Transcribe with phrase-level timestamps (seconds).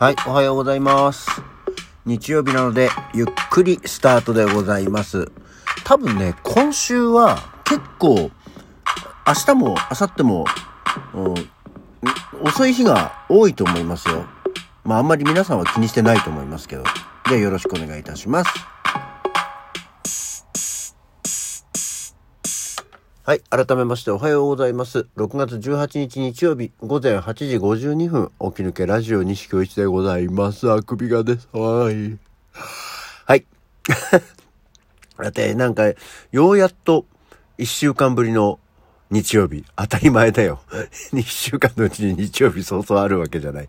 [0.00, 1.28] はい、おはようございます。
[2.06, 5.30] 日曜日なので、ゆっくりスタートでございます。
[5.84, 8.30] 多分ね、今週は結構、
[9.26, 10.46] 明日も明後日も、
[11.12, 11.34] うん
[12.48, 14.24] 遅い日が多いと思いますよ。
[14.84, 16.84] まああんまり皆さんは気にしてないと思いますけど。
[17.28, 18.50] ではよろしくお願いいたします。
[23.30, 23.42] はい。
[23.48, 25.06] 改めましておはようございます。
[25.16, 30.68] 6月18日日曜日午前8時52分、起き抜けラジオ西京一でございます。
[30.68, 31.48] あくびがです。
[31.52, 32.18] はい。
[33.26, 33.46] はい。
[35.16, 35.84] だって、なんか、
[36.32, 37.06] ようやっと
[37.58, 38.58] 1週間ぶりの
[39.12, 39.64] 日曜日。
[39.76, 40.58] 当たり前だよ。
[41.14, 43.68] 1週間のうちに日曜日そうそうあるわけじゃない。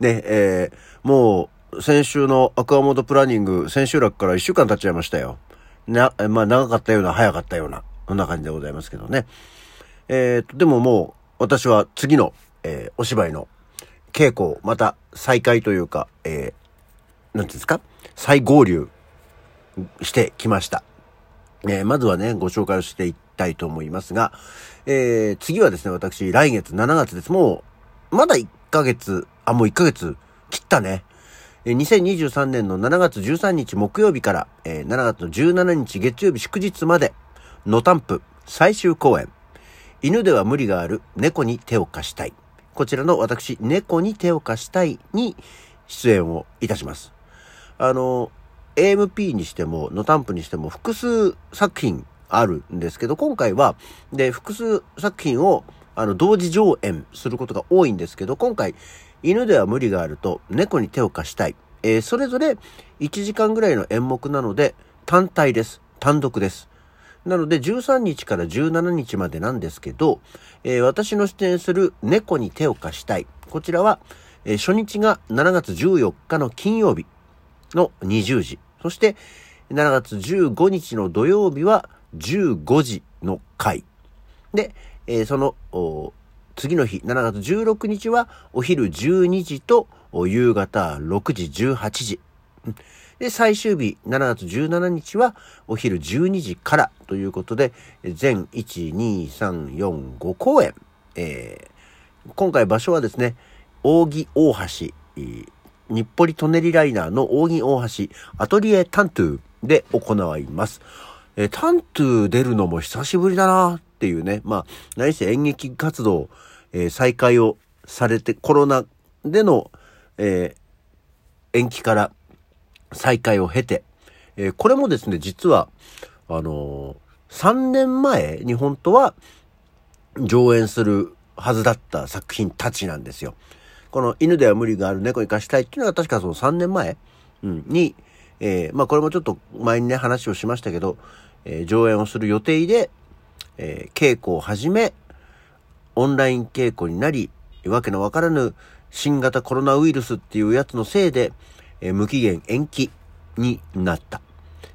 [0.00, 5.38] ね、えー、もう、先週のアクアモードプランニング、千秋楽から1週間経っちゃいましたよ。
[5.86, 9.26] な、まあ長かったような、早かったような、そんな感じでございますけどね。
[10.08, 13.48] えー、と、でももう、私は次の、えーお芝居の
[14.12, 17.80] 稽古、また再開というか、えー、なんていうんですか？
[18.14, 18.88] 再合流
[20.00, 20.82] してきました。
[21.64, 24.32] えーまずはね、ご紹介をしていきたいと思いますが、
[24.86, 27.30] えー次はですね、私、来月7月です。
[27.32, 27.62] も
[28.12, 30.16] う、まだ1ヶ月、あ、もう1ヶ月
[30.50, 31.04] 切ったね。
[31.66, 37.12] えー2023年の7月13日木曜日から、えー7月の17日月曜日祝日まで、
[37.66, 39.28] 野タンプ最終公演。
[40.00, 42.32] 犬では無理がある猫に手を貸したい。
[42.74, 45.34] こちらの私、猫に手を貸したいに
[45.88, 47.12] 出演をいたします。
[47.78, 48.30] あの、
[48.76, 53.74] AMP にしても、ノタンプにしても複数作品あるんですけど、今回は、
[54.12, 55.64] で、複数作品を、
[55.96, 58.76] あの、同時上演することが多いんですけど、今回、
[59.24, 61.56] 犬では無理があると、猫に手を貸したい。
[61.82, 62.58] えーそれぞれ
[63.00, 65.80] 1時間ぐらいの演目なので、単体です。
[65.98, 66.68] 単独です。
[67.26, 70.20] なので、13日から17日までなんですけど、
[70.62, 73.26] えー私の出演する猫に手を貸したい。
[73.50, 73.98] こちらは、
[74.44, 77.04] えー初日が7月14日の金曜日
[77.74, 78.58] の20時。
[78.80, 79.16] そして、
[79.70, 83.82] 7月15日の土曜日は15時の回。
[84.54, 84.72] で、
[85.08, 85.56] えーその、
[86.54, 92.20] 次の日、7月16日はお昼12時と夕方6時18時。
[93.18, 95.34] で、最終日、7月17日は
[95.66, 97.72] お昼12時からということで、
[98.04, 100.74] 全1、2、3、4、5公演。
[101.14, 101.76] えー
[102.34, 103.36] 今回場所はですね、
[103.84, 104.58] 扇大橋、
[105.88, 108.06] 日暮里舎人ライナーの扇大橋
[108.36, 110.80] アトリエタントゥーで行います。
[111.36, 114.40] えータントゥー出るのも久しぶりだなっていうね。
[114.44, 114.66] まあ、
[114.96, 116.28] 何せ演劇活動、
[116.72, 118.84] えー再開をされて、コロナ
[119.24, 119.70] での、
[120.18, 122.10] えー延期から
[122.92, 123.82] 再開を経て、
[124.36, 125.68] えーこれもですね、実は、
[126.28, 129.14] あのー、3年前に本当は
[130.18, 133.34] 上演するはずだった作品たちなんですよ。
[133.90, 136.96] この犬では無理がある猫に貸したいっていうのは確かその3年前、
[137.42, 137.94] うん、に、
[138.40, 140.96] えーまあこれもちょっと前にね話をしましたけど、
[141.44, 142.90] えー上演をする予定で、
[143.58, 144.92] えー稽古を始め、
[145.94, 147.30] オンライン稽古になり、
[147.64, 148.54] わけのわからぬ
[148.90, 151.32] 新型コロナウイルスっていうやつのせいで、
[151.80, 152.90] えー無期限延期
[153.36, 154.20] になった。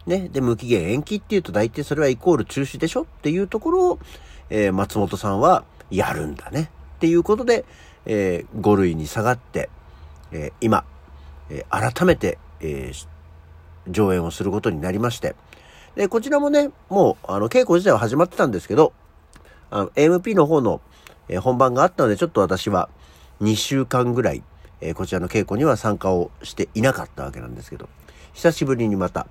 [0.06, 0.30] ね。
[0.30, 4.00] で、無期限延期っていうと大体それはイコール中止でしょっていうところを、
[4.50, 6.70] えー松本さんはやるんだね。
[6.98, 7.66] っていうことで、
[8.06, 9.70] え5類に下がって、
[10.32, 10.84] えー今、
[11.50, 13.08] えー改めて、えー
[13.88, 15.36] 上演をすることになりまして。
[15.96, 18.94] で、こちらもね、もう、あの、稽古自体は始まってたんですけど、
[19.72, 20.82] あの、AMP の方の、
[21.28, 22.90] えー本番があったので、ちょっと私は
[23.42, 24.44] 2週間ぐらい、
[24.82, 27.88] えーこちらの稽古には参加をしていなかったわけなんですけど、
[28.34, 29.28] 久しぶりにまた、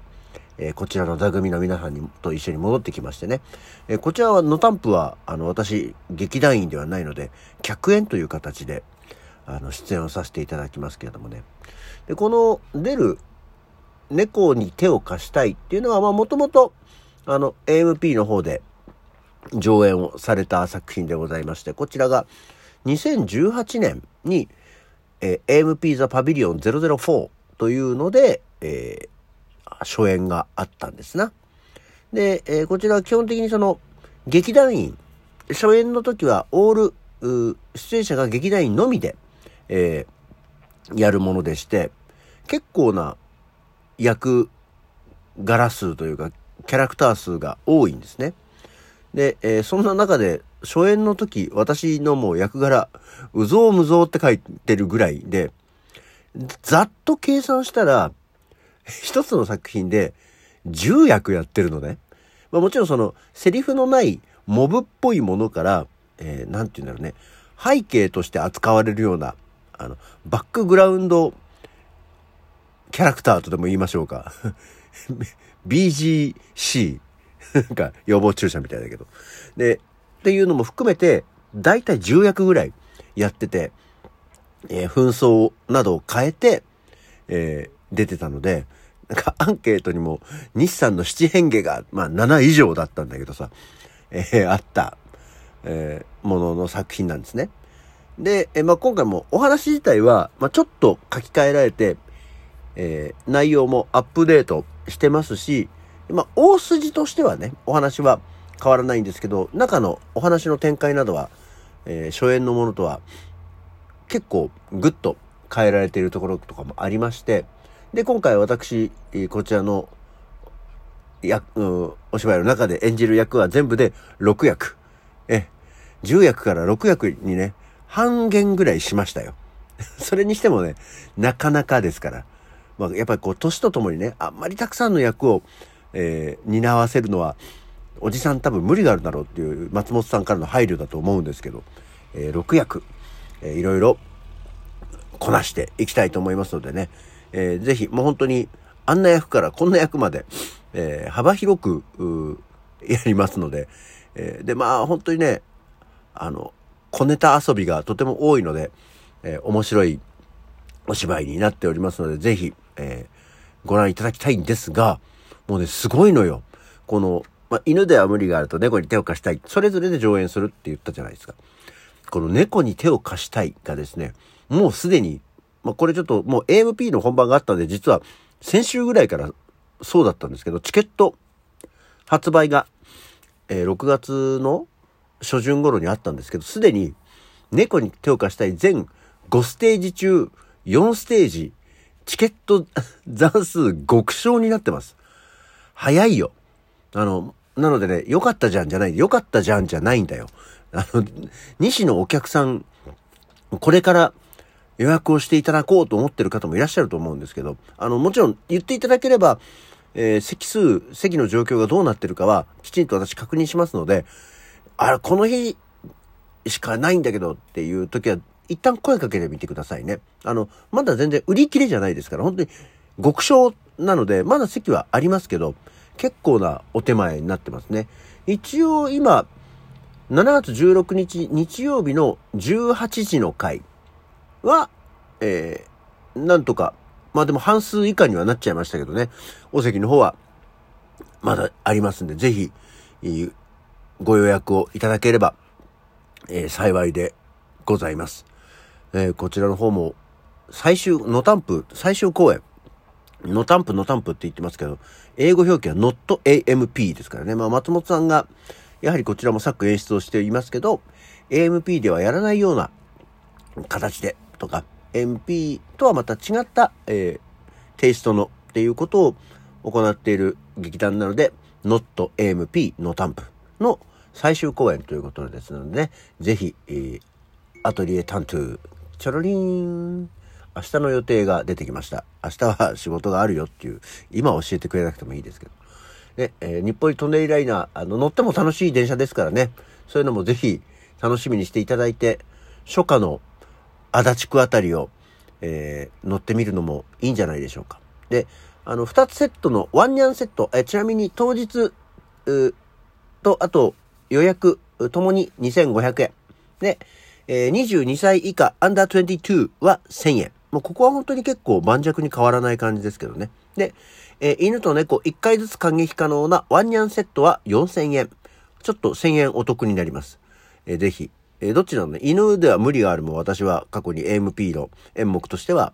[0.59, 3.41] えーこちらの座組の皆さんにと一緒に戻ってきましてね、
[3.89, 7.31] えーこちらは、のタンプは、あの、私、劇団員ではないので、
[7.62, 8.83] 客演という形で、
[9.47, 11.43] あの、出演をさせていただきますけれどもね。
[12.06, 13.19] で、この、出る、
[14.10, 16.72] 猫に手を貸したいっていうのは、まあ、もともと、
[17.27, 18.62] あの、AMP の方で
[19.55, 22.27] 上演をされた作品でございまして、こちらが
[22.86, 24.48] 2018年に、
[25.21, 27.28] えー AMP The Pavilion 004
[27.59, 29.09] というので、えー
[29.83, 31.33] 初演があったんですな。
[32.13, 33.81] で、えーこちらは基本的にその、
[34.27, 34.99] 劇団員、
[35.49, 39.17] 初演の時はオール、出演者が劇団員のみで、
[39.69, 41.91] えーやるものでして、
[42.49, 43.17] 結構な
[43.97, 44.51] 役
[45.45, 46.33] 柄数というか、
[46.67, 48.33] キャラクター数が多いんですね。
[49.15, 52.89] で、えーそんな中で、初演の時、私のもう役柄、
[53.33, 55.51] うぞうむぞうって書いてるぐらいで、
[56.62, 58.12] ざっと計算したら、
[58.86, 60.15] 一つの作品で
[60.68, 61.98] 10役やってるのね。
[62.51, 65.86] まあもちろんその、セリフのないモブっぽいものから、
[66.18, 67.15] えーなんて言うんだろうね、
[67.62, 69.34] 背景として扱われるような、
[69.78, 69.97] あの、
[70.27, 71.33] バックグラウンド
[72.91, 74.33] キャラクターとでも言いましょうか。
[75.66, 77.01] BGC。
[77.54, 79.07] なんか予防注射みたいだけど。
[79.57, 79.80] で、
[80.21, 81.25] っていうのも含めて、
[81.55, 82.72] だいたい10役ぐらい
[83.17, 83.72] やってて、
[84.69, 86.63] えー、紛争などを変えて、
[87.28, 88.67] えー、出てたので、
[89.09, 90.21] なんかアンケートにも
[90.55, 93.51] 日産の七変化が、まあ7以上だったんだけどさ、
[94.11, 94.99] えー、あった、
[95.65, 97.49] えー、ものの作品なんですね。
[98.19, 101.97] で、えー、まあ今回もお話自体は、まあちょっと書き換えられて、
[102.77, 105.71] えー、内容もアップデートしてますし、
[106.11, 108.21] まあ大筋としてはね、お話は
[108.62, 111.30] 変わらないんですけど、中のお話の展開などは、
[111.86, 113.01] えー、初演のものとは
[114.09, 115.16] 結構グッと
[115.53, 117.45] 変えられているところとかもありまして、
[117.95, 118.92] で、今回私、
[119.30, 119.89] こちらの
[121.22, 124.77] 役、お芝居の中で演じる役は全部で6役。
[125.28, 125.48] え、
[126.04, 127.54] 10役から6役にね、
[127.86, 129.34] 半減ぐらいしましたよ。
[129.98, 130.77] それにしてもね、
[131.16, 132.24] なかなかですから。
[132.78, 135.42] まあ、やっぱりこう、年とともにね、あんまりたくさんの役を、
[135.92, 137.36] えー、担わせるのは、
[138.00, 141.62] おじさん多分無理があるだろうっていう松本さんからの配慮だと思うんですけど、
[142.14, 142.82] えー、6役、
[143.42, 143.98] えー、いろいろ
[145.18, 146.88] こなしていきたいと思いますのでね、
[147.32, 148.48] えー、ぜひもう本当に
[148.86, 150.24] あんな役からこんな役まで、
[150.72, 152.41] えー、幅広く
[152.86, 153.68] やりますので、
[154.14, 155.42] えー、でまあ本当にね
[156.14, 156.52] あの
[156.91, 158.70] 小ネタ遊びがとても多いので、
[159.22, 160.00] えー、面白い
[160.86, 164.98] お芝居になっておりますのでぜひ、えー、ご覧いただきたいんですが
[165.47, 166.42] もうねすごいのよ。
[166.86, 169.41] このまあ、犬では無理があると猫に手を貸したい。
[169.44, 171.34] それぞれで上演するって言ったじゃないですか。
[172.10, 174.14] この猫に手を貸したいがですね、
[174.48, 175.20] もうすでに、
[175.62, 178.02] まあ、これちょっともう AMP の本番があったんで、実は
[178.41, 179.30] 先週ぐらいから
[179.82, 181.16] そうだったんですけど、チケット
[182.06, 182.66] 発売が、
[183.48, 184.66] えー、6月の
[185.20, 186.94] 初旬頃にあったんですけど、すでに
[187.50, 188.88] 猫に手を貸したい全
[189.28, 190.30] 5ステージ中
[190.66, 191.52] 4ステージ、
[192.06, 192.66] チケット
[193.08, 194.97] 残数極小になってます。
[195.74, 196.32] 早いよ。
[196.92, 200.28] あの、なのでね、良かったじゃんじゃない、良かったじゃんじゃないんだよ。
[200.72, 201.04] あの、
[201.58, 202.64] 西のお客さん、
[203.50, 204.12] これから
[204.78, 209.38] 予約をしていただこうと思ってる方もいらっしゃると思うんですけど、あの、もちろん言っていただければ、
[209.94, 214.04] えー、席数、席の状況がどうなってるかは、きちんと私確認しますので、
[214.76, 215.56] あらこの日
[216.47, 218.18] しかないんだけどっていう時は、
[218.48, 220.00] 一旦声かけてみてくださいね。
[220.24, 222.48] あの、まだ全然売り切れじゃないですから、本当に
[223.02, 225.54] 極小なので、まだ席はありますけど、
[226.00, 227.86] 結構なお手前になってますね。
[228.26, 229.26] 一応今、
[230.10, 233.60] 7月16日日曜日の18時の回
[234.42, 234.70] は、
[235.20, 236.72] えー、なんとか、
[237.12, 239.10] まあでも半数以下にはなっちゃいましたけどね、
[239.52, 240.14] お席の方は
[241.20, 242.50] まだありますんで、ぜひ、
[244.02, 245.34] ご予約をいただければ、
[246.30, 247.12] えー、幸いで
[247.66, 248.24] ございます。
[248.94, 249.94] えー、こちらの方も、
[250.48, 252.41] 最終、のタンプ、最終公演、
[253.25, 254.78] のタンプのタンプって言ってますけど、
[255.17, 257.35] 英語表記は NotAMP ですからね。
[257.35, 258.26] まあ松本さんが、
[258.81, 260.81] やはりこちらも作演出をしていますけど、
[261.31, 262.71] AMP ではやらないような
[263.69, 269.14] 形でとか、MP とはまた違った、えー、テイストのっていうことを
[269.62, 271.33] 行っている劇団なので、
[271.64, 273.23] NotAMP のタンプ
[273.61, 273.78] の
[274.12, 275.90] 最終公演ということですのでね、
[276.21, 277.00] ぜひ、えー、
[277.62, 278.59] アトリエタントゥー、
[278.99, 280.11] チョロリーン、
[280.54, 282.04] 明日の予定が出てきました。
[282.25, 283.80] 明日は仕事があるよっていう、
[284.11, 285.52] 今教えてくれなくてもいいですけど。
[286.16, 289.50] で、えー、日暮里トンネルライナー、あの、乗っても楽しい電車ですからね。
[289.87, 290.61] そういうのもぜひ
[291.00, 292.19] 楽しみにしていただいて、
[292.66, 293.21] 初夏の
[293.92, 294.90] 足立区あたりを、
[295.40, 297.80] えー、乗ってみるのもいいんじゃないでしょうか。
[298.09, 298.26] で、
[298.64, 301.73] あの、二つセットのワンニャンセット、えー、ちなみに当日、
[303.23, 303.75] と、あと
[304.09, 304.59] 予約、
[304.92, 306.12] ともに2500円。
[306.59, 306.78] で、
[307.26, 310.33] えー、22歳以下、アンダー22は1000円。
[310.50, 313.30] もうここは本当に結構盤石に変わらない感じですけどね。
[313.57, 313.75] で、
[314.21, 318.11] えー、犬と猫1回ずつ感激可能なワンニャンセットは4000円。
[318.62, 320.19] ちょっと1000円お得になります。
[320.66, 321.11] えー、ぜひ。
[321.40, 325.73] えー、どっちなのね、犬では無理があるも私は過去に AMP の演目としては、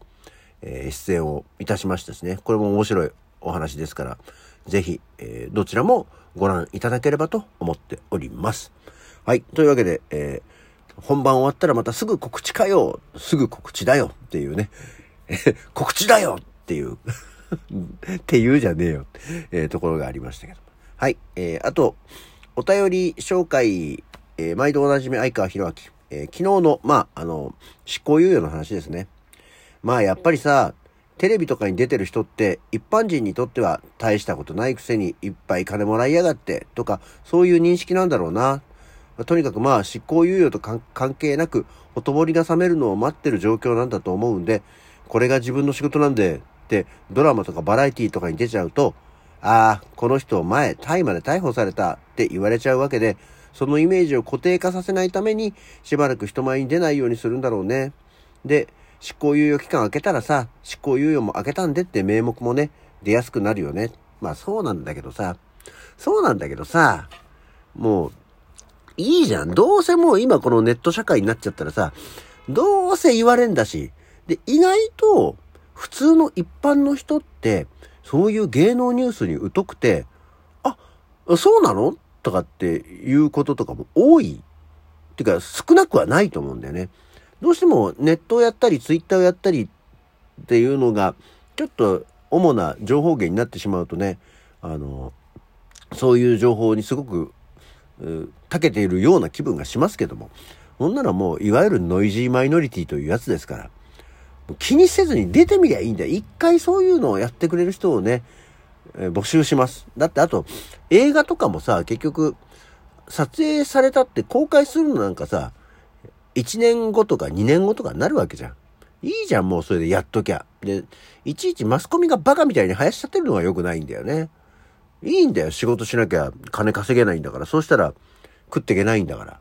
[0.62, 2.38] えー、出演をいたしましたしね。
[2.44, 4.18] これも面白いお話ですから、
[4.66, 6.06] ぜひ、えー、どちらも
[6.36, 8.72] ご覧いただければと思っております。
[9.24, 9.42] はい。
[9.54, 10.55] というわけで、えー
[10.96, 14.70] 本番終わったらまたすぐ告知かよすぐ告知だよっていうね。
[15.74, 16.94] 告知だよっていう
[18.16, 19.06] っていうじゃねえよ、
[19.50, 20.60] えー、ところがありましたけど。
[20.96, 21.16] はい。
[21.36, 21.96] えー、あと、
[22.54, 24.02] お便り紹介、
[24.38, 25.72] えー、毎度おなじみ相川博明。
[26.08, 29.08] えー、昨日の、まあ、あの、執行猶予の話ですね。
[29.82, 30.74] まあ、やっぱりさ、
[31.18, 38.62] テレビとかに出てる人って一般人にとっては大したことないくせにいっぱい金もらいやがってとかそういう認識なんだろうな。
[39.24, 44.62] とにかくまあ執行猶予と関係なくほとぼりが冷めるのを待ってる状況なんだと思うんで、
[45.08, 48.94] これが自分の仕事なんでってドラマとかバラエティとかに出ちゃうと、
[49.40, 53.16] ああ、この人前、大麻で逮捕されたって言われちゃうわけで、
[53.52, 57.92] そのイメージを固定化させないために、しばらく人前に出ないようにするんだろうね。
[58.44, 58.68] で、
[59.00, 62.70] 執行猶予期間明けたらさ、執行猶予も明けたんでって名目もね、
[63.02, 63.92] 出やすくなるよね。
[64.20, 65.36] まあそうなんだけどさ、
[65.96, 67.08] そうなんだけどさ、
[67.76, 68.12] もう、
[68.96, 69.54] いいじゃん。
[69.54, 71.92] どうせもう今このネット社会になっちゃったらさ、
[72.48, 73.92] どうせ言われんだし。
[74.26, 75.36] で、意外と、
[75.74, 77.66] 普通の一般の人って、
[78.02, 80.06] そういう芸能ニュースに疎くて、
[80.62, 80.76] あ、
[81.36, 81.96] そうなの？
[82.22, 84.40] とかっていうこととかも多い。
[85.12, 86.88] っていうか、少なくはないと思うんだよね。
[87.40, 89.64] どうしてもネットをやったり、ツイッターをやったり
[90.42, 91.14] っていうのが、
[91.56, 94.18] ちょっと主な情報源になってしまうとね、
[94.60, 95.12] あの、
[95.92, 97.32] そういう情報にすごく、
[98.00, 100.30] 長けているような気分がしますけども、
[100.78, 103.70] ほんならもう、いわゆるノイジーマイノリティというやつですから、
[104.58, 106.10] 気にせずに出てみりゃいいんだよ。
[106.10, 108.22] 一回そういうのをやってくれる人をね、
[108.96, 109.86] えー、募集します。
[109.96, 110.44] だってあと、
[110.90, 112.36] 映画とかもさ、結局、
[113.08, 115.52] 撮影されたって公開するのなんかさ、
[116.34, 118.54] 1年後とか2年後とかになるわけじゃん。
[119.02, 120.44] いいじゃん、もうそれでやっときゃ。
[120.60, 120.84] で、
[121.24, 124.28] いちいちマスコミがバカみたいに生やしちゃってるのが良くないんだよね。
[125.02, 127.46] いいんだよ、仕事しなきゃ金稼げないんだから。
[127.46, 127.94] そうしたら
[128.46, 129.32] 食っていけないんだから。
[129.32, 129.36] っ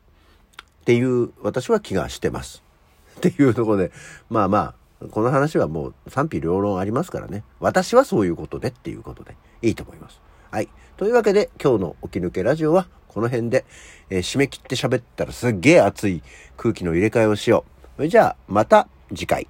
[0.86, 2.64] ていう私は気がしてます。
[3.18, 3.92] っていうとこで、
[4.30, 7.44] まあまあ、この話はもう賛否両論ありますからね。
[7.60, 10.22] 私はそういうことでっていうことでいいと思います。
[10.52, 10.70] はい。
[10.98, 13.66] というわけで今日の起き抜けラジオはこの辺で、
[14.10, 16.22] えー、締め切って喋ったらすっげえ熱い
[16.58, 17.88] 空気の入れ替えをしよう。
[17.98, 19.48] それじゃあまた次回。